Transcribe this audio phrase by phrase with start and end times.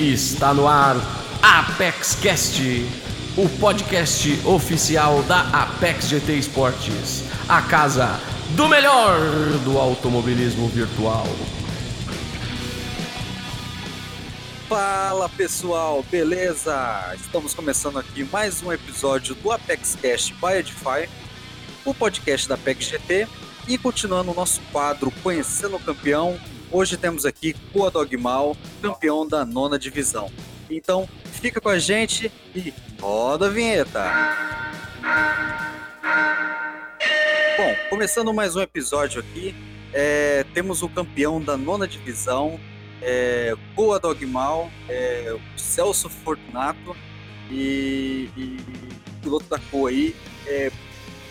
[0.00, 0.96] Está no ar
[1.42, 2.62] Apex Cast,
[3.36, 8.18] o podcast oficial da Apex GT Esportes, a casa
[8.56, 9.20] do melhor
[9.62, 11.26] do automobilismo virtual.
[14.70, 17.14] Fala pessoal, beleza?
[17.14, 21.10] Estamos começando aqui mais um episódio do Apex Cast by Edify,
[21.84, 23.28] o podcast da Apex GT
[23.68, 26.40] e continuando o nosso quadro Conhecendo o Campeão,
[26.70, 30.30] hoje temos aqui Coa Dogmal, campeão da nona divisão.
[30.70, 34.00] Então, fica com a gente e roda a vinheta!
[37.56, 39.54] Bom, começando mais um episódio aqui,
[39.92, 42.58] é, temos o campeão da nona divisão,
[43.02, 46.96] é, Coa Dogmal, é, Celso Fortunato
[47.50, 48.56] e, e
[49.20, 50.14] piloto da Coa aí.
[50.46, 50.70] É,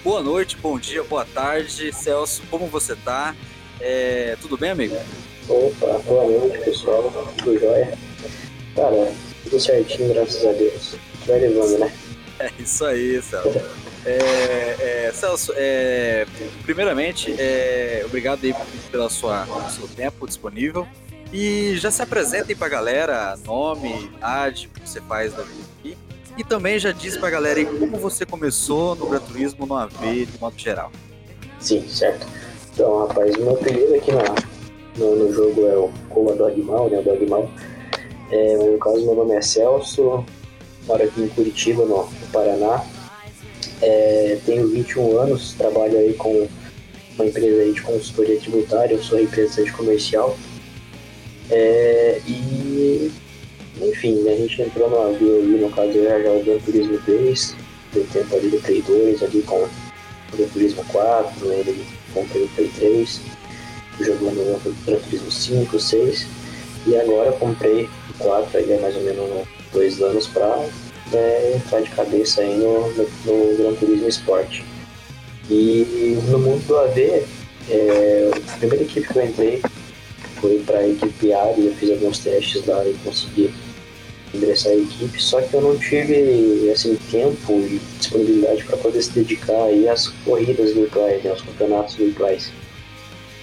[0.03, 3.33] boa noite, bom dia, boa tarde, Celso, como você tá?
[3.79, 4.97] É, tudo bem, amigo?
[5.49, 7.11] Opa, boa noite, pessoal.
[7.39, 7.97] Tudo jóia?
[8.75, 9.11] Cara,
[9.43, 10.95] tudo certinho, graças a Deus.
[11.25, 11.91] Vai levando, né?
[12.37, 13.59] É isso aí, Celso.
[14.05, 16.27] É, é, Celso, é,
[16.63, 18.53] primeiramente, é, obrigado aí
[18.91, 20.87] pela sua, pelo seu tempo disponível.
[21.33, 25.97] E já se apresentem pra galera, nome, idade, o que você faz da vida aqui.
[26.37, 30.27] E também já diz pra galera aí como você começou no Gran Turismo no AV
[30.27, 30.91] de modo geral.
[31.59, 32.27] Sim, certo.
[32.71, 34.23] Então, rapaz, meu apelido aqui na,
[34.99, 37.01] no, no jogo é o Coma Dogmal, né?
[37.01, 37.49] Dogmal.
[38.29, 40.23] É, no caso, meu nome é Celso,
[40.85, 42.85] moro aqui em Curitiba, no, no Paraná.
[43.81, 46.47] É, tenho 21 anos, trabalho aí com
[47.15, 50.37] uma empresa aí de consultoria tributária, eu sou representante comercial.
[51.49, 53.11] É, e,
[53.81, 57.55] enfim, a gente entrou no avião ali, no caso eu já jogo o Turismo 3,
[57.93, 62.69] deu tempo ali do Play 2, ali com o Turismo 4, ele comprei o Play
[62.77, 63.38] 3
[64.03, 66.27] jogando no Gran Turismo 5, 6
[66.87, 70.65] e agora comprei o 4 aí mais ou menos dois anos para
[71.11, 74.61] né, entrar de cabeça aí no, no, no, Gran Turismo Sport.
[75.49, 77.23] E no mundo do AV,
[77.69, 79.61] é, a primeira equipe que eu entrei
[80.39, 83.53] foi para a equipe A e eu fiz alguns testes lá e consegui
[84.33, 89.11] ingressar à equipe, só que eu não tive assim, tempo e disponibilidade para poder se
[89.11, 92.51] dedicar aí às corridas virtuais, né, aos campeonatos virtuais.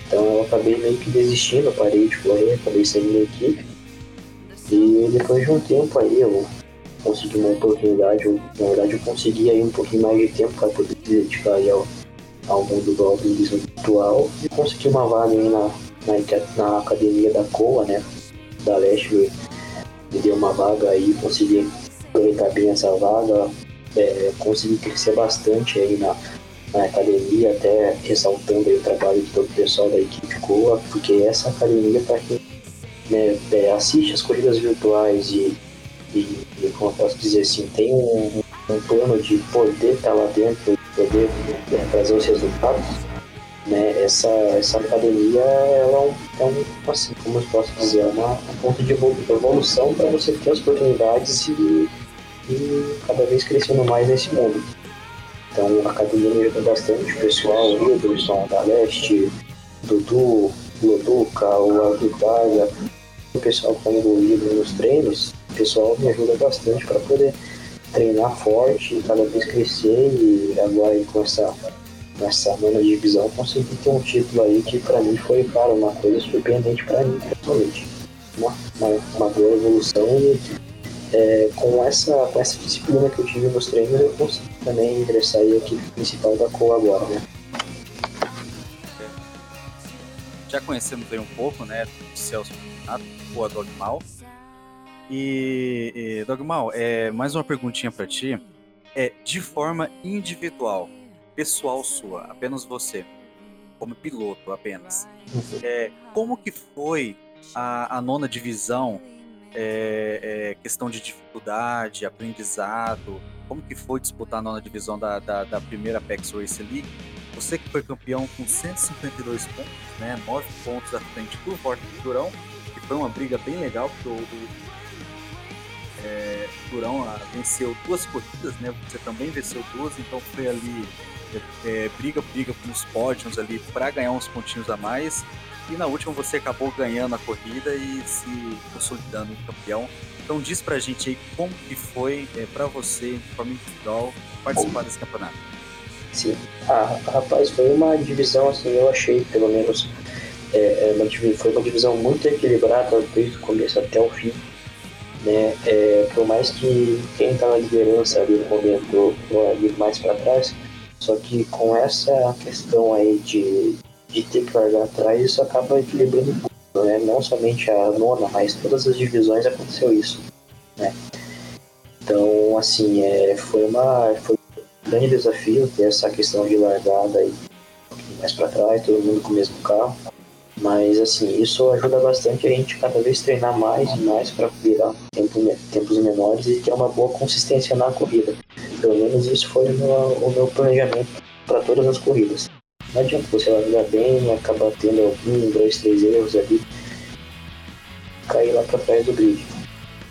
[0.06, 3.64] Então eu acabei meio que desistindo, parei de correr, acabei saindo da equipe.
[4.70, 6.44] E depois de um tempo aí eu
[7.02, 10.96] consegui uma oportunidade, na verdade eu consegui aí um pouquinho mais de tempo para poder
[11.06, 11.86] dedicar aí ao,
[12.48, 15.70] ao mundo do automobilismo virtual e consegui uma vaga aí na,
[16.06, 16.16] na,
[16.56, 18.02] na academia da COA, né?
[18.64, 19.30] Da Leste
[20.12, 21.68] me deu uma vaga aí, consegui
[22.08, 23.48] aproveitar bem essa vaga,
[23.96, 26.16] é, consegui crescer bastante aí na,
[26.76, 31.48] na academia, até ressaltando o trabalho de todo o pessoal da equipe COA, porque essa
[31.48, 32.40] academia, para quem
[33.10, 35.56] né, é, assiste as corridas virtuais e,
[36.14, 36.18] e,
[36.62, 40.76] e, como eu posso dizer assim, tem um, um plano de poder estar lá dentro
[40.96, 41.28] poder
[41.72, 42.84] é, trazer os resultados,
[43.66, 48.32] né, essa, essa academia ela é um, é assim, como eu posso dizer, é uma,
[48.32, 51.88] um ponto de evolução para você ter as oportunidades e,
[52.48, 54.62] e cada vez crescendo mais nesse mundo.
[55.56, 59.32] Então a academia me ajuda bastante, o pessoal, o Wilson da Leste,
[59.84, 60.52] Dudu,
[60.82, 62.10] Loduca, o Aldo
[63.34, 67.32] o pessoal que está envolvido nos treinos, o pessoal me ajuda bastante para poder
[67.90, 71.54] treinar forte, cada vez crescer e agora com essa
[72.18, 76.20] nessa nona divisão consegui ter um título aí que para mim foi, cara, uma coisa
[76.20, 77.86] surpreendente para mim, pessoalmente.
[78.36, 80.38] Uma, uma, uma boa evolução e
[81.14, 85.40] é, com, essa, com essa disciplina que eu tive nos treinos, eu consegui também ingressar
[85.40, 87.22] aí aqui principal da COA agora, né?
[90.48, 94.02] Já conhecemos aí um pouco, né, do Celso Renato, Coa Dogmal.
[95.08, 98.40] E, e Dogmal, é, mais uma perguntinha para ti.
[98.94, 100.88] É, de forma individual,
[101.36, 103.04] pessoal sua, apenas você,
[103.78, 105.06] como piloto apenas,
[105.62, 107.16] é, como que foi
[107.54, 109.00] a, a nona divisão
[109.54, 115.44] é, é, questão de dificuldade, aprendizado, como que foi disputar a nona divisão da, da,
[115.44, 116.88] da primeira Apex Race League?
[117.34, 122.30] Você que foi campeão com 152 pontos, né, 9 pontos à frente do Forte Durão,
[122.72, 124.48] que foi uma briga bem legal, porque o, o
[126.04, 130.88] é, Durão ah, venceu duas corridas, né, você também venceu duas, então foi ali
[131.64, 135.24] é, briga, briga com os pódios ali para ganhar uns pontinhos a mais.
[135.68, 139.88] E na última você acabou ganhando a corrida e se consolidando em campeão.
[140.22, 144.12] Então diz pra gente aí como que foi é, para você, de forma individual,
[144.44, 145.36] participar desse campeonato.
[146.12, 146.36] Sim,
[146.68, 149.88] ah, rapaz, foi uma divisão assim, eu achei pelo menos
[150.52, 154.32] é, é uma, foi uma divisão muito equilibrada desde o começo até o fim.
[155.24, 155.56] né?
[155.66, 159.16] É, por mais que quem está na liderança ali no momento
[159.52, 160.54] ali mais para trás,
[160.98, 163.76] só que com essa questão aí de,
[164.08, 166.98] de ter que largar atrás, isso acaba equilibrando um pouco, né?
[166.98, 170.20] Não somente a nona, mas todas as divisões aconteceu isso,
[170.76, 170.94] né?
[172.02, 177.34] Então, assim, é, foi, uma, foi um grande desafio ter essa questão de largada aí
[178.20, 179.96] mais para trás, todo mundo com o mesmo carro.
[180.60, 184.94] Mas assim, isso ajuda bastante a gente cada vez treinar mais e mais para virar
[185.12, 188.34] tempo, tempos menores e ter uma boa consistência na corrida.
[188.80, 189.92] Pelo menos isso foi o meu,
[190.22, 192.48] o meu planejamento para todas as corridas.
[192.94, 196.62] Não adianta você largar bem, acabar tendo algum, dois, três erros ali,
[198.28, 199.44] cair lá para trás do grid.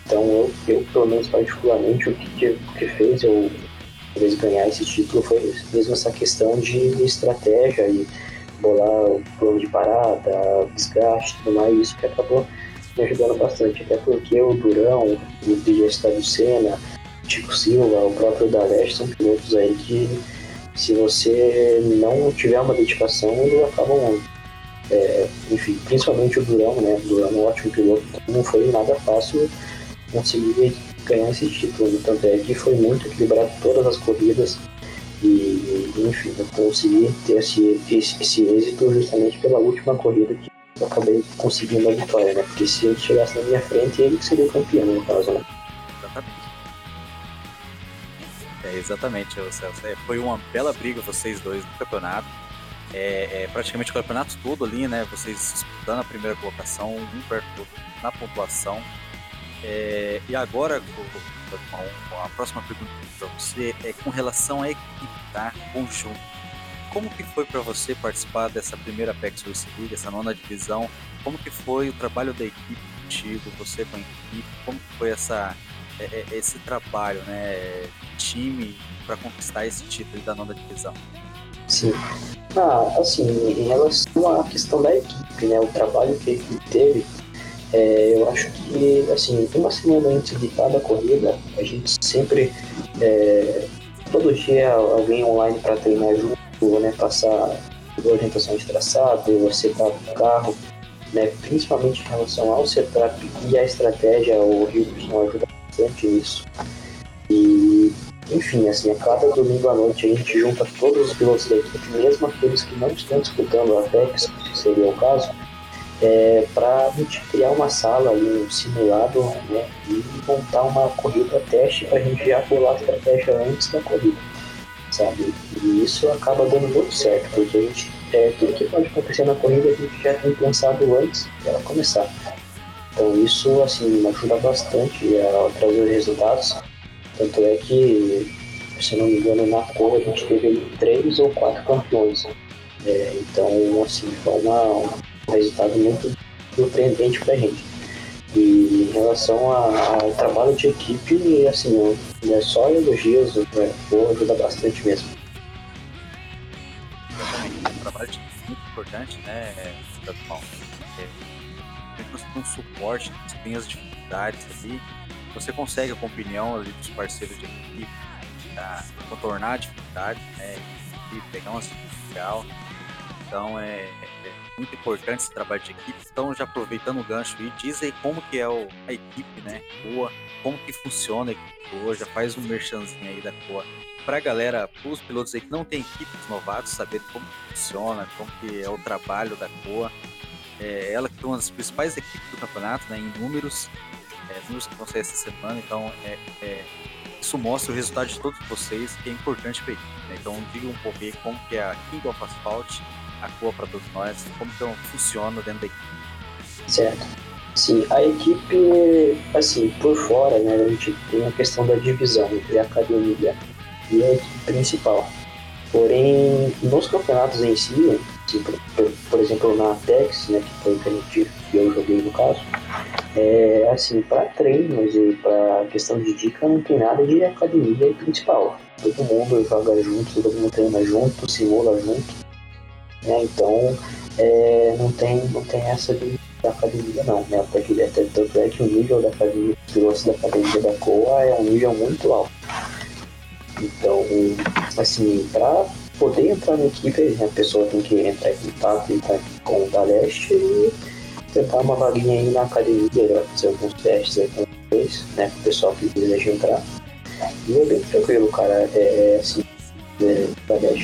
[0.06, 3.50] Então eu, eu, pelo menos particularmente, o que, o que fez eu
[4.14, 8.08] talvez ganhar esse título foi mesmo essa questão de estratégia e
[8.62, 12.46] bolar o plano de parada, desgaste, tudo mais, isso que acabou
[12.98, 16.80] me ajudando bastante, até porque o Durão, o DJ Estado Senna,
[17.28, 20.08] Tico Silva, o próprio Daleste são pilotos aí que
[20.76, 24.20] se você não tiver uma dedicação, eles acabam,
[24.92, 27.00] é, enfim, principalmente o Durão, né?
[27.04, 29.50] O Durão é um ótimo piloto, então não foi nada fácil
[30.12, 30.76] conseguir
[31.06, 34.58] ganhar esse título, tanto é que foi muito equilibrado todas as corridas,
[35.24, 40.88] e, enfim, eu consegui ter esse, esse, esse êxito justamente pela última corrida que eu
[40.88, 42.44] acabei conseguindo a vitória, né?
[42.44, 45.46] Porque se ele chegasse na minha frente, ele que seria o campeão, no caso, né?
[46.00, 46.46] Exatamente.
[48.64, 49.88] É, exatamente, Celso.
[49.88, 52.28] É, foi uma bela briga vocês dois no campeonato.
[52.94, 55.08] É, é, praticamente o campeonato todo ali, né?
[55.10, 57.68] Vocês disputando a primeira colocação, um perto
[58.02, 58.82] na pontuação.
[59.68, 60.80] É, e agora,
[62.24, 65.52] a próxima pergunta para você é com relação à equipe, tá?
[65.74, 66.20] Conjunto.
[66.94, 70.88] Como que foi para você participar dessa primeira Apex Race League, essa nona divisão?
[71.24, 74.48] Como que foi o trabalho da equipe contigo, você com a equipe?
[74.66, 75.58] Como que foi essa,
[76.00, 77.90] é, é, esse trabalho, né,
[78.20, 78.78] time
[79.08, 80.94] para conquistar esse título da nona divisão?
[81.68, 81.92] Sim.
[82.56, 87.06] Ah, assim, em relação à questão da equipe, né, o trabalho que a equipe teve,
[87.76, 92.54] é, eu acho que, assim, uma semana antes de cada corrida, a gente sempre,
[93.02, 93.68] é,
[94.12, 97.60] todo dia, alguém online para treinar junto, né, passar
[98.04, 100.56] orientação de traçado, você tá o carro,
[101.12, 106.46] né, principalmente em relação ao setup e à estratégia, o Wilson ajuda bastante nisso.
[107.30, 107.92] E,
[108.32, 111.90] enfim, assim, a cada domingo à noite a gente junta todos os pilotos da equipe,
[111.90, 115.30] mesmo aqueles que não estão disputando a Apex, se seria o caso,
[116.02, 121.42] é, para a gente criar uma sala ali, um simulado né, e montar uma corrida
[121.50, 124.18] teste para a gente já pular a estratégia antes da corrida,
[124.92, 125.34] sabe?
[125.62, 129.36] E isso acaba dando muito certo, porque a gente, é, tudo que pode acontecer na
[129.36, 132.10] corrida a gente já tem pensado antes dela começar.
[132.94, 136.56] Então isso assim ajuda bastante a trazer os resultados.
[137.18, 138.36] Tanto é que,
[138.82, 142.26] se não me engano, na cor a gente teve três ou quatro campeões.
[142.86, 144.90] É, então, assim, foi uma,
[145.28, 146.18] um resultado muito
[146.56, 147.64] surpreendente para a gente.
[148.36, 151.98] E em relação ao trabalho de equipe, assim,
[152.30, 153.74] é só elogios, né?
[153.90, 155.08] Pô, ajuda bastante mesmo.
[157.10, 159.74] Exatamente, um trabalho de equipe muito importante, né,
[160.28, 160.42] Bom,
[161.00, 164.82] é, um suporte, você tem as dificuldades ali,
[165.34, 167.88] você consegue com a opinião ali dos parceiros de equipe
[168.54, 170.56] para contornar a dificuldade, né,
[171.14, 171.62] e pegar uma
[172.10, 172.46] legal.
[173.28, 173.90] Então é,
[174.58, 175.98] muito importante esse trabalho de equipe.
[176.12, 179.62] Então, já aproveitando o gancho e diz aí como que é o, a equipe, né?
[179.84, 181.56] Boa, como que funciona a equipe
[181.96, 183.66] já faz um merchanzinho aí da Coa
[184.06, 188.62] pra galera, os pilotos aí que não tem equipes novatos, saber como funciona, como que
[188.62, 189.92] é o trabalho da Coa.
[190.60, 193.00] É, ela que é uma das principais equipes do campeonato, né?
[193.00, 193.70] Em números,
[194.30, 196.66] é, números que vão sair essa semana, então é, é,
[197.20, 200.08] isso mostra o resultado de todos vocês, que é importante para a equipe.
[200.08, 200.18] Né?
[200.20, 202.80] Então diga um aí como que é a King of Asphalt
[203.22, 206.06] Aqua para todos nós, como que funciona dentro da equipe.
[206.68, 207.06] Certo.
[207.56, 212.60] Sim, a equipe, assim, por fora, né, a gente tem a questão da divisão entre
[212.60, 213.34] a academia
[213.90, 215.08] e a equipe principal.
[215.72, 220.80] Porém, nos campeonatos em si, assim, por, por, por, exemplo, na Apex, né, que foi
[220.80, 222.42] que, a gente, que eu joguei no caso,
[223.16, 228.60] é, assim, para treinos e para questão de dica, não tem nada de academia principal.
[228.82, 232.25] Todo mundo joga junto, todo mundo treina junto, simula junto.
[233.06, 233.24] Né?
[233.24, 233.78] Então,
[234.18, 237.40] é, não, tem, não tem essa de da academia não, né?
[237.40, 241.24] Até que, até, tanto é que o nível da academia, pilotos da academia da COA
[241.24, 242.32] é um nível muito alto.
[243.62, 244.06] Então,
[244.78, 245.66] assim, para
[245.98, 250.34] poder entrar na equipe, a pessoa tem que entrar em contato entrar com o Daleste
[250.34, 250.74] e
[251.34, 255.74] tentar uma vaguinha aí na academia, fazer alguns testes aí com depois, né, pro pessoal
[255.76, 256.64] que deseja entrar.
[257.48, 258.70] E é bem tranquilo, cara.
[258.74, 259.44] É, é assim,
[260.02, 260.28] é,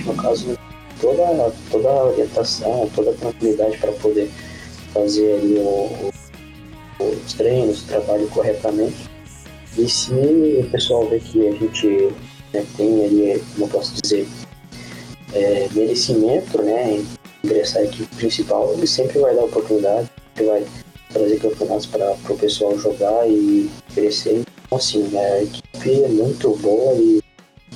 [0.06, 0.58] no caso,
[1.02, 4.30] toda, toda a orientação, toda a tranquilidade para poder
[4.94, 6.12] fazer ali o,
[7.00, 9.10] o, os treinos, o trabalho corretamente.
[9.78, 12.14] E se o pessoal vê que a gente
[12.54, 14.28] né, tem ali, como eu posso dizer,
[15.34, 17.04] é, merecimento, né,
[17.44, 20.10] ingressar a equipe principal, ele sempre vai dar oportunidade,
[20.46, 20.66] vai
[21.12, 24.44] trazer campeonatos para o pessoal jogar e crescer.
[24.66, 27.21] Então, assim, a equipe é muito boa e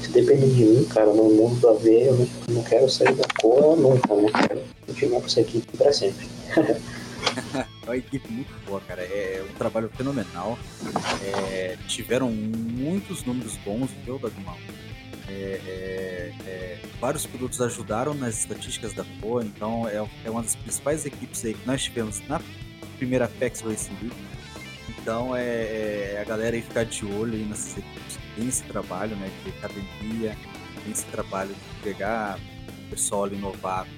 [0.06, 4.16] se de mim, cara, no mundo da V, eu não, quero sair da cor nunca,
[4.16, 4.30] né?
[4.48, 6.28] Quero continuar com essa equipe para sempre.
[6.56, 9.02] é uma equipe muito boa, cara.
[9.02, 10.58] É um trabalho fenomenal.
[11.24, 14.58] É, tiveram muitos números bons, viu, Dagmar?
[15.28, 20.56] É, é, é, vários pilotos ajudaram nas estatísticas da FOA, então é, é, uma das
[20.56, 22.40] principais equipes aí que nós tivemos na
[22.98, 24.16] primeira PEX Racing League.
[25.06, 29.16] Então é, é, a galera aí ficar de olho aí nessas equipes tem esse trabalho
[29.18, 30.36] né, de academia,
[30.84, 32.40] tem esse trabalho de pegar
[32.88, 33.92] o pessoal ali novato,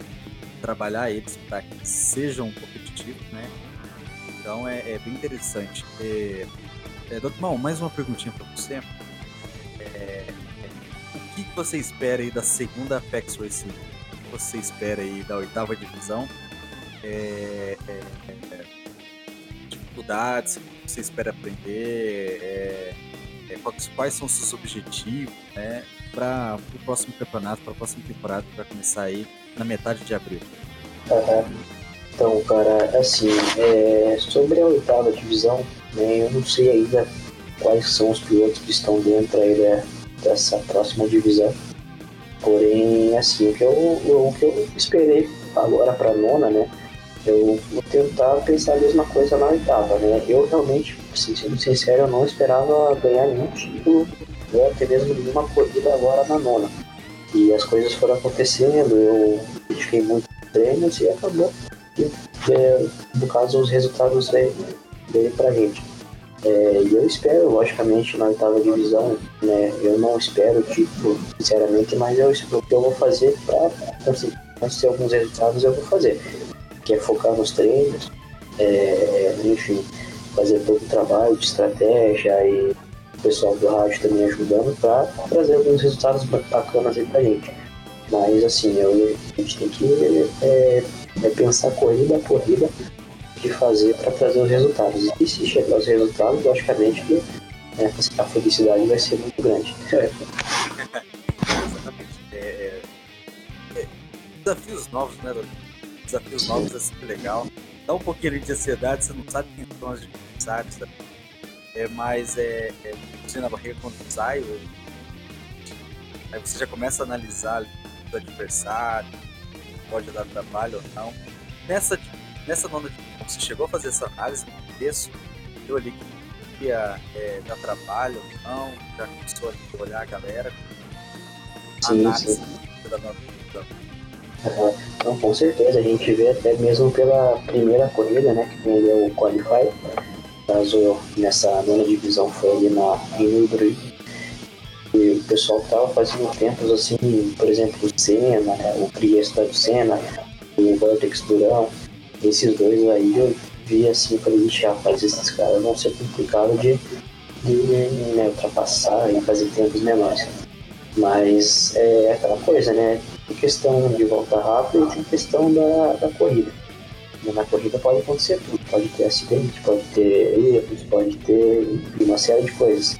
[0.59, 3.49] trabalhar eles para que sejam competitivos, né?
[4.27, 5.85] Então é, é bem interessante.
[6.01, 6.45] É,
[7.09, 7.39] é, Dr.
[7.39, 8.81] Mal, mais uma perguntinha para você.
[9.79, 10.25] É,
[11.15, 13.69] o que, você espera aí da segunda Apex Racing?
[13.69, 16.27] O que você espera aí da oitava divisão?
[17.01, 18.01] É, é,
[18.51, 18.65] é
[19.69, 20.59] dificuldades,
[20.91, 22.39] você espera aprender?
[22.41, 22.93] É,
[23.49, 28.03] é, quais, quais, são os seus objetivos né, para o próximo campeonato, para a próxima
[28.07, 29.27] temporada que vai começar aí
[29.57, 30.39] na metade de abril?
[31.09, 31.45] Uhum.
[32.13, 35.63] Então, cara, assim, é, sobre a oitava divisão,
[35.93, 37.07] né, eu não sei ainda
[37.59, 39.83] quais são os pilotos que estão dentro aí da,
[40.23, 41.53] dessa próxima divisão.
[42.41, 46.69] Porém, assim, o que eu, o que eu esperei agora para nona, né?
[47.27, 50.23] Eu vou tentar pensar a mesma coisa na oitava, né?
[50.29, 54.07] Eu realmente, assim, sendo sincero, eu não esperava ganhar nenhum título,
[54.53, 56.69] ou até mesmo nenhuma corrida agora na nona.
[57.35, 61.51] E as coisas foram acontecendo, eu dediquei muito treinos e acabou.
[61.99, 62.09] E,
[62.49, 65.83] é, no caso, os resultados veio pra gente.
[66.45, 69.73] É, e eu espero, logicamente, na oitava divisão, né?
[69.81, 73.69] Eu não espero título, sinceramente, mas eu, o que eu vou fazer para,
[74.69, 76.21] ter alguns resultados, eu vou fazer
[76.87, 78.09] que é focar nos treinos,
[78.57, 79.83] é, enfim,
[80.33, 85.55] fazer todo o trabalho de estratégia e o pessoal do rádio também ajudando para trazer
[85.55, 87.51] alguns resultados bacanas aí pra gente.
[88.09, 90.81] Mas assim, eu, a gente tem que é,
[91.23, 92.69] é pensar corrida a corrida
[93.41, 95.09] de fazer para trazer os resultados.
[95.19, 97.21] E se chegar os resultados, logicamente que
[97.77, 99.75] né, a felicidade vai ser muito grande.
[99.91, 100.15] Exatamente.
[102.31, 102.81] É, é,
[103.75, 103.85] é,
[104.45, 105.66] desafios novos, né, Doutor?
[106.07, 107.47] Desafios novos é sempre legal.
[107.85, 110.79] Dá um pouquinho de ansiedade, você não sabe quem são os adversários.
[111.75, 112.95] É, mas é, é
[113.25, 114.59] você na barreira quando sai, ou,
[116.31, 117.63] aí você já começa a analisar
[118.07, 119.11] os adversários,
[119.89, 121.13] pode dar trabalho ou não.
[121.67, 121.99] Nessa,
[122.47, 122.89] nessa nona
[123.27, 125.11] você chegou a fazer essa análise no começo,
[125.67, 130.51] eu ali que ia é, dar trabalho ou não, já começou a olhar a galera.
[131.81, 132.89] Sim, análise sim.
[132.89, 132.97] da
[134.45, 139.11] então, com certeza, a gente vê até mesmo pela primeira corrida, né, que tem o
[139.15, 139.69] Qualify,
[140.45, 143.77] caso nessa nona divisão foi ali na, em Nürburgring,
[144.93, 149.53] e o pessoal tava fazendo tempos assim, por exemplo, o Senna, né, o Priesta do
[149.53, 149.99] Senna,
[150.57, 151.69] o Vertex Durão,
[152.23, 156.79] esses dois aí eu vi assim, falei, ixi, rapaz, esses caras vão ser complicados de,
[157.43, 157.53] de
[158.15, 160.27] né, ultrapassar e fazer tempos menores.
[160.95, 162.99] Mas é aquela coisa, né?
[163.27, 166.51] Tem questão de volta rápida e tem questão da, da corrida.
[167.33, 172.43] Na corrida pode acontecer tudo, pode ter acidente, pode ter erros, pode ter uma série
[172.43, 172.97] de coisas.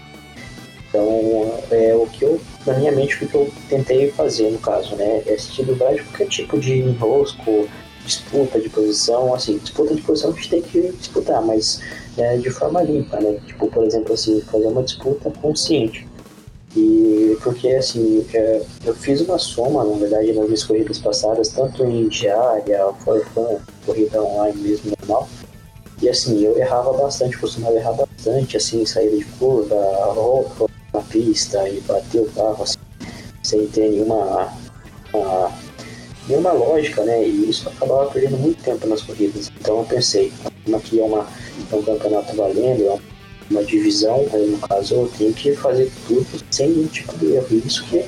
[0.90, 4.96] Então, é o que eu, na minha mente, o que eu tentei fazer no caso,
[4.96, 5.24] né?
[5.26, 7.68] É se livrar de qualquer tipo de enrosco,
[8.06, 11.82] disputa de posição, assim, disputa de posição a gente tem que disputar, mas
[12.18, 13.38] é, de forma limpa, né?
[13.46, 16.07] Tipo, por exemplo, assim, fazer uma disputa consciente.
[16.78, 21.84] E porque assim, é, eu fiz uma soma, na verdade, nas minhas corridas passadas, tanto
[21.84, 25.28] em diária, for fun, corrida online mesmo, normal.
[26.00, 29.76] E assim, eu errava bastante, costumava errar bastante, assim, saída de curva,
[30.14, 32.78] roupa na pista e bater o carro, assim,
[33.42, 34.54] sem ter nenhuma,
[35.12, 35.52] uma,
[36.30, 37.28] nenhuma lógica, né?
[37.28, 39.52] E isso acabava perdendo muito tempo nas corridas.
[39.60, 40.32] Então eu pensei,
[40.76, 41.26] aqui é, uma,
[41.72, 43.00] é um campeonato valendo, é um
[43.50, 47.48] uma divisão, aí no caso eu tenho que fazer tudo sem nenhum tipo de erro.
[47.66, 48.04] Isso que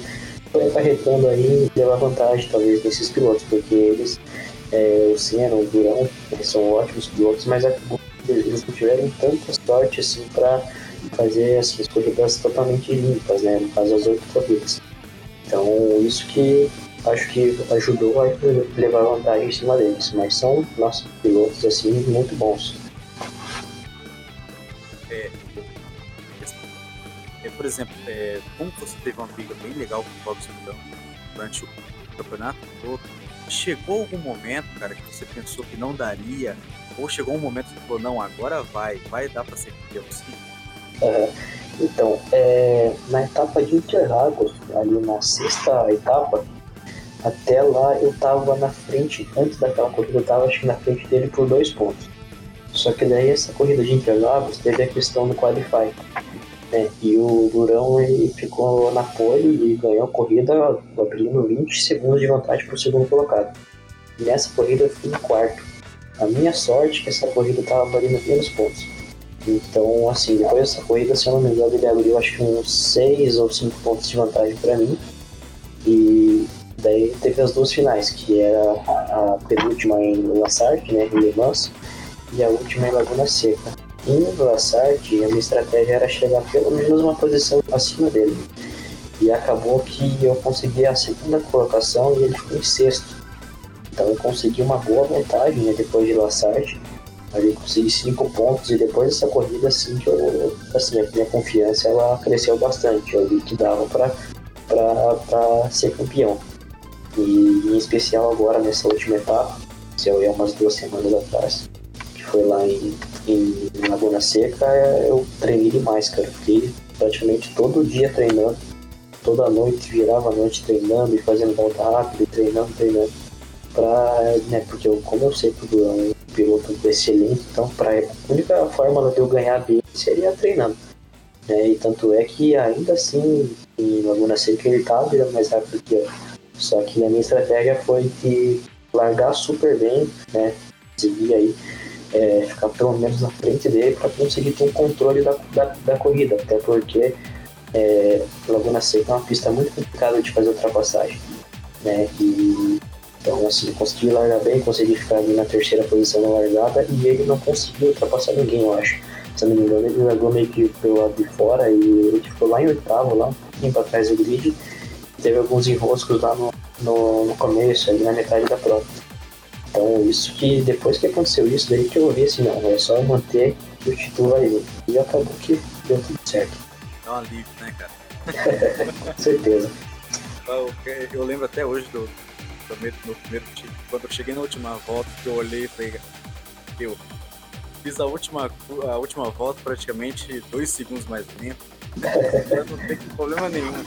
[0.51, 4.19] foi acarretando aí levar vantagem talvez desses pilotos, porque eles,
[4.71, 7.63] é, o Senna, o Durão, eles são ótimos pilotos, mas
[8.27, 10.61] eles não tiveram tanta sorte assim para
[11.11, 13.59] fazer assim, as corridas totalmente limpas, né?
[13.59, 14.81] No caso, as oito corridas.
[15.45, 15.65] Então,
[16.01, 16.69] isso que
[17.05, 18.25] acho que ajudou a
[18.77, 20.11] levar vantagem em cima deles.
[20.13, 22.75] Mas são nossos pilotos, assim, muito bons.
[27.59, 30.75] Por exemplo, é, como você teve uma briga bem legal com o Bob Sundão
[31.35, 31.67] durante o
[32.15, 33.01] campeonato todo,
[33.49, 36.55] chegou algum momento, cara, que você pensou que não daria,
[36.97, 40.23] ou chegou um momento que falou, não, agora vai, vai dar para ser campeão sim?
[41.01, 41.29] Uhum.
[41.81, 46.45] Então, é, na etapa de Interlagos, ali na sexta etapa,
[47.25, 51.05] até lá eu tava na frente, antes daquela corrida eu tava acho que na frente
[51.07, 52.09] dele por dois pontos.
[52.71, 55.93] Só que daí essa corrida de Interlagos teve a questão do Qualify.
[56.71, 56.89] Né?
[57.01, 62.27] E o Durão ele ficou na pole e ganhou a corrida abrindo 20 segundos de
[62.27, 63.57] vantagem para o segundo colocado.
[64.19, 65.63] E nessa corrida eu fui em quarto.
[66.19, 68.85] A minha sorte é que essa corrida estava valendo menos pontos.
[69.47, 72.71] Então, assim, depois dessa corrida, se eu não me engano, ele abriu acho que uns
[72.71, 74.97] 6 ou 5 pontos de vantagem para mim.
[75.87, 76.45] E
[76.77, 81.71] daí teve as duas finais, que era a penúltima em Lassart, né, em Le Mans,
[82.33, 83.78] e a última em Laguna Seca.
[84.07, 88.37] Em Lassart, a minha estratégia era chegar pelo menos uma posição acima dele.
[89.21, 93.15] E acabou que eu consegui a segunda colocação e ele ficou em sexto.
[93.91, 96.77] Então eu consegui uma boa vantagem né, depois de Lassart
[97.33, 101.87] Ali consegui cinco pontos e depois dessa corrida, assim, que eu, assim, a minha confiança
[101.87, 103.13] ela cresceu bastante.
[103.13, 106.39] Eu vi que dava para ser campeão.
[107.15, 107.21] E
[107.67, 109.59] em especial agora nessa última etapa,
[109.95, 111.69] se eu ia umas duas semanas atrás,
[112.15, 112.97] que foi lá em,
[113.31, 114.65] em Laguna Seca,
[115.07, 116.27] eu treinei demais, cara.
[116.27, 118.57] Fiquei praticamente todo dia treinando,
[119.23, 123.11] toda noite, virava a noite treinando e fazendo volta rápida, treinando, treinando.
[123.73, 128.03] Pra, né, porque eu, como eu sei tudo é um piloto excelente, então para a
[128.27, 130.75] única forma de eu ganhar dele seria treinando.
[131.47, 131.69] Né?
[131.69, 135.95] E tanto é que ainda assim, em Laguna Seca ele estava virando mais rápido que
[135.95, 136.07] eu.
[136.55, 138.59] Só que a minha estratégia foi de
[138.93, 140.53] largar super bem, né?
[140.97, 141.55] Seguir aí,
[142.13, 145.97] é, ficar pelo menos na frente dele para conseguir ter um controle da, da, da
[145.97, 147.13] corrida, até porque
[147.73, 151.19] é, Laguna Seca é uma pista muito complicada de fazer ultrapassagem.
[151.83, 152.09] Né?
[152.19, 152.79] E
[153.21, 157.25] então, assim, consegui largar bem, consegui ficar ali na terceira posição na largada e ele
[157.25, 158.99] não conseguiu ultrapassar ninguém, eu acho.
[159.35, 162.47] Se não me engano, ele largou meio que pelo lado de fora e ele ficou
[162.47, 164.53] lá em oitavo, lá um pouquinho para trás do grid.
[165.21, 168.83] Teve alguns enroscos lá no, no, no, começo, ali na metade da prova.
[169.69, 173.01] Então, isso que depois que aconteceu isso, daí que eu vi assim, não, é só
[173.03, 174.65] manter que o título vai vir.
[174.87, 176.57] E acabou que deu tudo certo.
[177.05, 177.91] É um alívio, né, cara?
[179.15, 179.71] Com certeza.
[181.13, 182.09] Eu, lembro até hoje do,
[183.05, 183.71] no primeiro time.
[183.89, 185.93] Quando eu cheguei na última volta, que eu olhei e falei,
[186.79, 186.97] eu
[187.83, 188.49] fiz a última,
[188.89, 191.63] a última volta praticamente dois segundos mais lento.
[192.69, 193.83] não tem problema nenhum.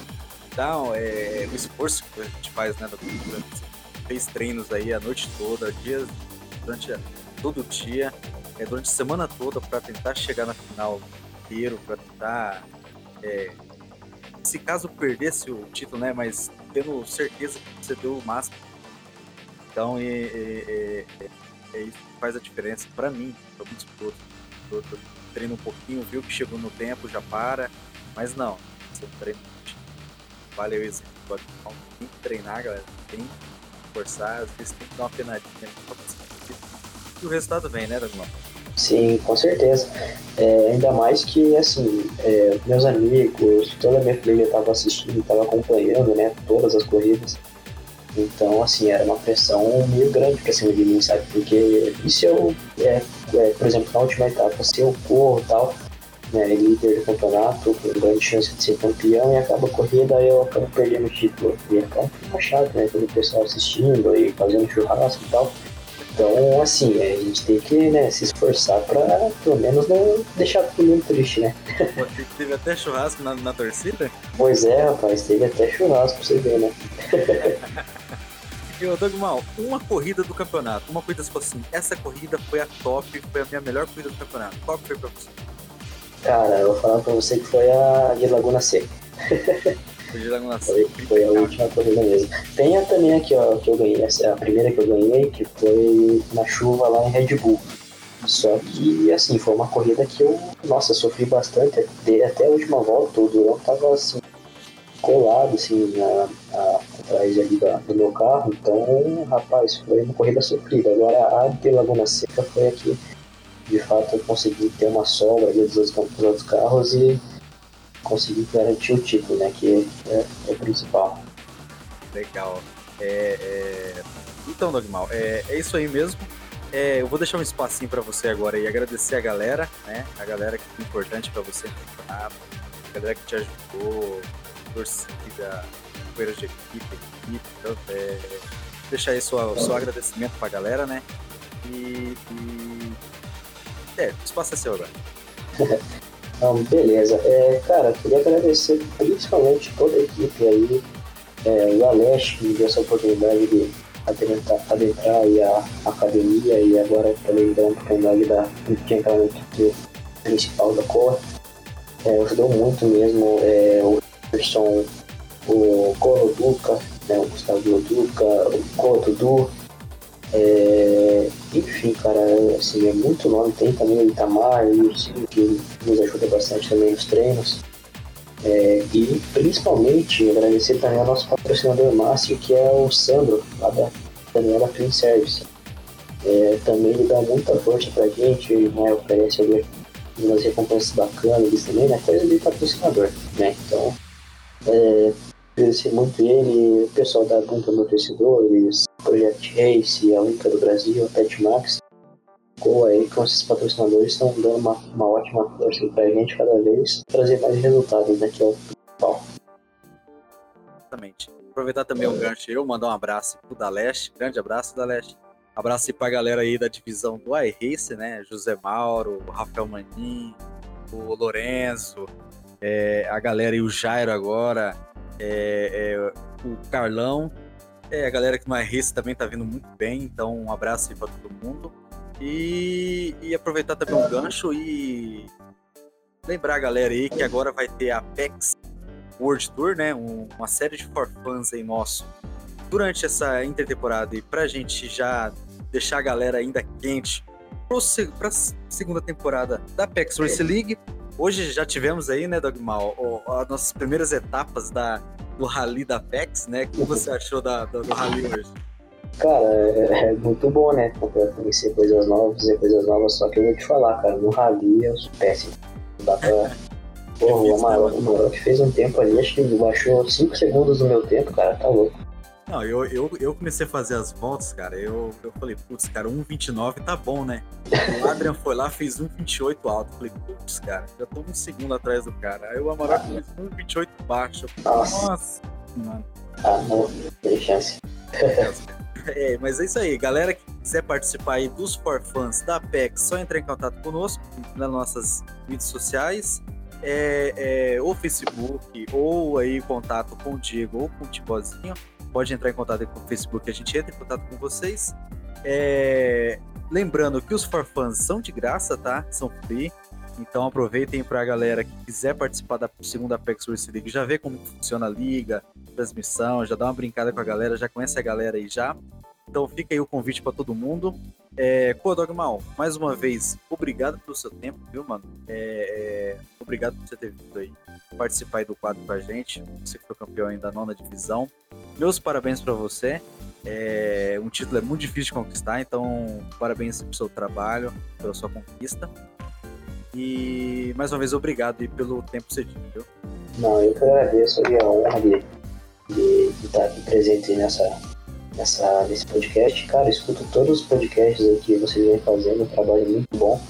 [0.52, 2.88] Então, é, o esforço que a gente faz, né,
[4.06, 6.08] fez treinos aí a noite toda, dias,
[6.64, 6.94] durante
[7.40, 8.12] todo o dia,
[8.58, 11.00] é, durante a semana toda para tentar chegar na final
[11.44, 12.64] inteiro, para tentar
[13.22, 13.52] é,
[14.42, 18.56] se caso perdesse o título, né, mas tendo certeza que você deu o máximo
[19.72, 21.06] então, é, é,
[21.72, 24.20] é, isso que faz a diferença para mim, para muitos pilotos.
[25.40, 27.70] Um pouquinho, viu que chegou no tempo, já para.
[28.14, 28.58] Mas não,
[28.92, 29.40] você treina.
[30.54, 31.10] Vale o exemplo.
[31.98, 32.84] Tem que treinar, galera.
[33.08, 33.26] Tem
[33.92, 35.68] forçar, às vezes tem que dar uma penadinha
[37.22, 38.26] e o resultado vem, né, Dagmar?
[38.76, 39.86] Sim, com certeza.
[40.36, 45.44] É, ainda mais que, assim, é, meus amigos, toda a minha família estava assistindo, estava
[45.44, 47.38] acompanhando, né, todas as corridas.
[48.16, 51.22] Então, assim, era uma pressão meio grande pra cima de mim, sabe?
[51.32, 53.00] Porque e se eu, é,
[53.34, 55.74] é, por exemplo, na última etapa, se eu corro e tal,
[56.32, 60.28] né, líder do campeonato, com grande chance de ser campeão, e acaba a corrida, aí
[60.28, 61.56] eu acabo perdendo o título.
[61.70, 62.88] E acaba ficando chato, né?
[62.90, 65.52] Todo o pessoal assistindo e fazendo churrasco e tal.
[66.14, 69.00] Então, assim, a gente tem que né, se esforçar pra
[69.42, 71.54] pelo menos não deixar todo mundo triste, né?
[72.36, 74.10] teve até churrasco na, na torcida?
[74.36, 76.72] Pois é, rapaz, teve até churrasco pra você ver, né?
[78.82, 83.22] E, Doug Mal, uma corrida do campeonato, uma corrida assim, essa corrida foi a top,
[83.30, 84.56] foi a minha melhor corrida do campeonato.
[84.64, 85.28] Qual foi pra você?
[86.22, 88.86] Cara, eu vou falar pra você que foi a de Laguna Seca.
[90.10, 90.88] Foi de Laguna Seca.
[90.88, 92.28] Foi, foi a última corrida mesmo.
[92.54, 95.30] Tem a também aqui, ó, que eu ganhei, essa é a primeira que eu ganhei,
[95.30, 97.60] que foi na chuva lá em Red Bull.
[98.24, 101.80] Só que, assim, foi uma corrida que eu, nossa, sofri bastante.
[101.80, 104.20] Até a última volta, o Durão tava, assim,
[105.00, 108.52] colado, assim, na, na, atrás ali da, do meu carro.
[108.54, 110.88] Então, rapaz, foi uma corrida sofrida.
[110.92, 112.96] Agora, a de Laguna Seca foi aqui
[113.68, 117.20] de fato conseguir ter uma sobra dos outros, carros e
[118.02, 119.52] conseguir garantir o título, né?
[119.58, 121.22] Que é, é o principal.
[122.14, 122.62] Legal.
[123.00, 124.02] É, é...
[124.48, 126.20] Então, Dogmal, é, é isso aí mesmo.
[126.72, 130.06] É, eu vou deixar um espacinho para você agora e agradecer a galera, né?
[130.18, 131.68] A galera que foi importante para você
[132.08, 132.30] a
[132.94, 134.20] galera que te ajudou,
[134.74, 135.64] torcida,
[136.06, 138.18] companheiros de equipe, equipe, então, é,
[138.90, 141.02] deixar aí seu, seu agradecimento pra galera, né?
[141.66, 142.92] E, e...
[143.98, 144.90] É, espaço é seu agora.
[146.40, 147.14] Não, beleza.
[147.24, 150.82] É, cara, queria agradecer principalmente toda a equipe aí,
[151.44, 153.70] é, o Aleste que me deu essa oportunidade de
[154.06, 159.24] adentrar, adentrar aí a academia e agora também deu a oportunidade da, de entrar na
[159.24, 159.74] equipe
[160.24, 161.18] principal da cor.
[162.04, 164.02] É, ajudou muito mesmo é, o
[164.32, 164.84] Anderson,
[165.46, 166.78] o Coro Duca,
[167.08, 169.50] né, o Gustavo Duca, o Coro Dudu,
[170.32, 172.20] é, enfim, cara,
[172.58, 173.52] assim, é muito nome.
[173.52, 177.60] Tem também o Itamar o Ciro, que nos ajuda bastante também nos treinos.
[178.44, 183.88] É, e principalmente agradecer também ao nosso patrocinador máximo, que é o Sandro, lá da
[184.34, 185.44] Daniela Clean Service.
[186.24, 189.64] É, também ele dá muita força pra gente, né, oferece ali
[190.18, 193.94] umas recompensas bacanas também, né, coisa de patrocinador, né, então
[194.68, 195.12] é,
[195.56, 201.08] agradecer muito ele, o pessoal da Bunta Amortecedores, Project Race, a Única do Brasil, a
[201.08, 201.78] Pet Max,
[202.60, 207.02] com aí com esses patrocinadores estão dando uma, uma ótima força pra gente cada vez
[207.08, 208.28] trazer mais resultados, né?
[208.28, 209.22] Que é o principal.
[210.78, 211.30] Exatamente.
[211.50, 215.16] Aproveitar também o gancho eu, mandar um abraço pro Daleste, grande abraço, Daleste.
[215.54, 218.24] Abraço aí pra galera aí da divisão do iRace, né?
[218.24, 220.34] José Mauro, Rafael Manin,
[220.90, 222.06] o Lorenzo,
[222.58, 224.74] é, a galera e o Jairo agora,
[225.22, 226.12] é, é,
[226.44, 227.30] o Carlão,
[227.90, 230.96] é, a galera que no iRace também tá vindo muito bem, então um abraço aí
[230.96, 231.72] pra todo mundo.
[232.20, 235.26] E, e aproveitar também um gancho e
[236.26, 238.56] lembrar a galera aí que agora vai ter a Apex
[239.20, 239.94] World Tour, né?
[239.94, 241.08] Um, uma série de for
[241.52, 242.04] aí nosso
[242.68, 245.32] durante essa intertemporada e pra gente já
[245.70, 247.24] deixar a galera ainda quente
[248.18, 248.30] para a
[248.68, 250.78] segunda temporada da Apex Race League.
[251.18, 255.00] Hoje já tivemos aí, né, Dogmal, as nossas primeiras etapas da,
[255.38, 256.64] do Rally da Apex, né?
[256.64, 258.52] O que você achou da, do, do Rally hoje?
[259.18, 260.90] Cara, é, é muito bom, né?
[261.36, 264.84] Conhecer coisas novas, fazer coisas novas, só que eu vou te falar, cara, no rally
[264.84, 265.52] eu sou péssimo.
[265.98, 266.50] Não dá pra.
[267.20, 271.32] Porra, o Amarok, fez um tempo ali, acho que baixou 5 segundos do meu tempo,
[271.32, 271.96] cara, tá louco.
[272.52, 276.06] Não, eu, eu, eu comecei a fazer as voltas, cara, eu, eu falei, putz, cara,
[276.06, 277.42] 1,29 tá bom, né?
[278.02, 279.90] O Adrian foi lá, fez 1,28 alto.
[279.90, 282.50] Eu falei, putz, cara, já tô um segundo atrás do cara.
[282.50, 284.46] Aí o Amarok fez 1,28 baixo.
[284.48, 285.06] Falei, Nossa.
[285.06, 285.42] Nossa,
[285.78, 286.04] mano.
[286.44, 286.90] Ah, não,
[287.22, 287.78] tem chance.
[289.04, 293.00] É, mas é isso aí, galera que quiser participar aí dos For Fans da PEC,
[293.00, 294.22] só entrar em contato conosco
[294.54, 296.40] nas nossas mídias sociais,
[296.80, 301.74] é, é, ou Facebook, ou aí contato com o Diego ou com o Tibozinho.
[302.12, 304.94] Pode entrar em contato com o Facebook, a gente entra em contato com vocês.
[305.44, 306.38] É,
[306.70, 309.04] lembrando que os For Fans são de graça, tá?
[309.10, 309.72] São free.
[310.18, 314.18] Então aproveitem para a galera que quiser participar da segunda Apex Race League, já vê
[314.18, 315.42] como funciona a liga,
[315.74, 318.76] transmissão, já dá uma brincada com a galera, já conhece a galera aí já.
[319.28, 320.94] Então fica aí o convite para todo mundo.
[321.34, 325.04] É, Pô, Dogmal, mais uma vez, obrigado pelo seu tempo, viu, mano?
[325.26, 327.50] É, é, obrigado por você ter vindo aí
[327.96, 329.42] participar aí do quadro com a gente.
[329.64, 331.28] Você foi campeão aí da nona divisão.
[331.82, 333.02] Meus parabéns para você.
[333.44, 338.28] É, um título é muito difícil de conquistar, então parabéns pelo seu trabalho, pela sua
[338.28, 338.88] conquista.
[339.92, 342.84] E mais uma vez, obrigado pelo tempo cedido, viu?
[343.38, 345.24] Não, eu que agradeço a honra de,
[345.88, 347.68] de, de estar aqui presente nessa,
[348.36, 349.66] nessa, nesse podcast.
[349.66, 353.42] Cara, escuto todos os podcasts aí que vocês vêm fazendo, um trabalho muito bom.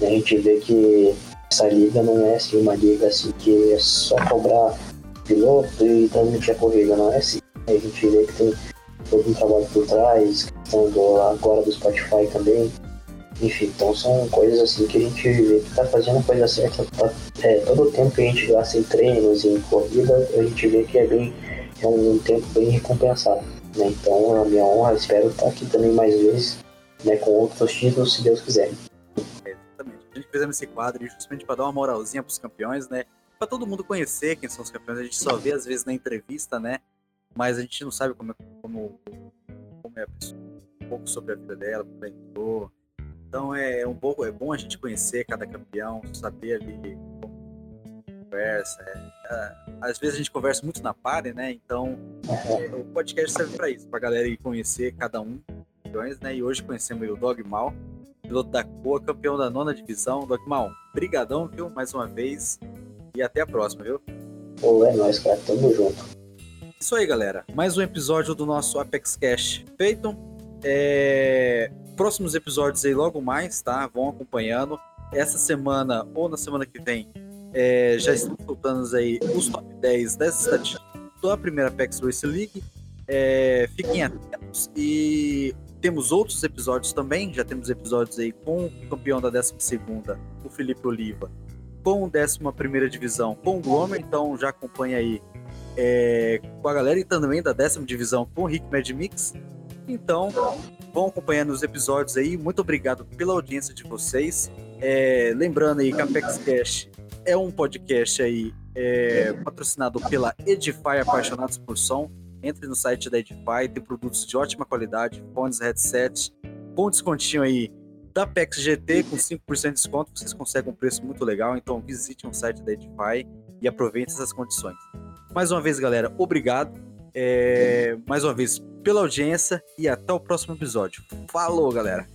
[0.00, 1.14] A gente vê que
[1.48, 4.76] essa liga não é assim uma liga assim que é só cobrar
[5.24, 7.38] piloto e transmitir a corrida, não é assim.
[7.66, 8.54] A gente vê que tem
[9.10, 12.72] todo um trabalho por trás, questão agora do Spotify também.
[13.40, 16.84] Enfim, então são coisas assim que a gente vê que tá fazendo a coisa certa.
[16.84, 20.66] Tá, é, todo o tempo que a gente gasta em treinos, em corrida, a gente
[20.68, 21.32] vê que é bem
[21.82, 23.42] é um, tempo bem recompensado.
[23.76, 23.88] Né?
[23.88, 26.58] Então a minha honra, espero estar aqui também mais vezes,
[27.04, 28.70] né, com outros títulos, se Deus quiser.
[29.44, 30.06] É, exatamente.
[30.12, 33.04] A gente fez esse quadro justamente para dar uma moralzinha pros campeões, né?
[33.38, 35.00] Para todo mundo conhecer quem são os campeões.
[35.00, 36.78] A gente só vê às vezes na entrevista, né?
[37.34, 39.00] Mas a gente não sabe como, é, como,
[39.82, 40.40] como é a pessoa,
[40.82, 42.72] um pouco sobre a vida dela, como ela entrou
[43.32, 48.82] então é um pouco é bom a gente conhecer cada campeão, saber ali como conversa.
[48.82, 48.98] É,
[49.30, 51.50] é, às vezes a gente conversa muito na pare, né?
[51.50, 55.40] Então é, o podcast serve para isso, para galera ir conhecer cada um
[55.82, 56.36] campeões, né?
[56.36, 57.72] E hoje conhecemos o Dog Mal.
[58.20, 60.26] piloto da COA, campeão da nona divisão.
[60.26, 61.70] Dogmal, brigadão, viu?
[61.70, 62.60] Mais uma vez.
[63.16, 63.98] E até a próxima, viu?
[64.60, 65.40] Pô, é nóis, cara.
[65.46, 66.21] Tamo junto.
[66.82, 67.44] Isso aí, galera.
[67.54, 70.18] Mais um episódio do nosso Apex Cash feito.
[70.64, 71.70] É...
[71.96, 73.86] Próximos episódios aí logo mais, tá?
[73.86, 74.76] Vão acompanhando.
[75.12, 77.08] Essa semana ou na semana que vem
[77.54, 77.96] é...
[78.00, 80.82] já estão soltando aí os top 10 dessa estatística
[81.22, 82.64] da primeira Apex Race League.
[83.06, 83.70] É...
[83.76, 87.32] Fiquem atentos e temos outros episódios também.
[87.32, 89.54] Já temos episódios aí com o campeão da 12,
[90.44, 91.30] o Felipe Oliva,
[91.84, 94.00] com o 11 divisão, com o Glomer.
[94.00, 95.22] Então já acompanha aí
[95.76, 99.34] é, com a galera e também da décima divisão com o Rick Mad Mix.
[99.88, 100.30] Então,
[100.92, 102.36] vão acompanhando os episódios aí.
[102.36, 104.50] Muito obrigado pela audiência de vocês.
[104.80, 106.88] É, lembrando aí que a Apex Cash
[107.24, 112.10] é um podcast aí é, patrocinado pela Edify Apaixonados por Som.
[112.42, 116.32] Entre no site da Edify, tem produtos de ótima qualidade, fones, headsets,
[116.74, 117.70] com descontinho aí
[118.12, 122.26] da Apex GT com 5% de desconto, vocês conseguem um preço muito legal, então visite
[122.26, 123.26] o site da Edify
[123.60, 124.76] e aproveite essas condições.
[125.34, 126.78] Mais uma vez, galera, obrigado.
[127.14, 131.02] É, mais uma vez pela audiência e até o próximo episódio.
[131.30, 132.06] Falou, galera!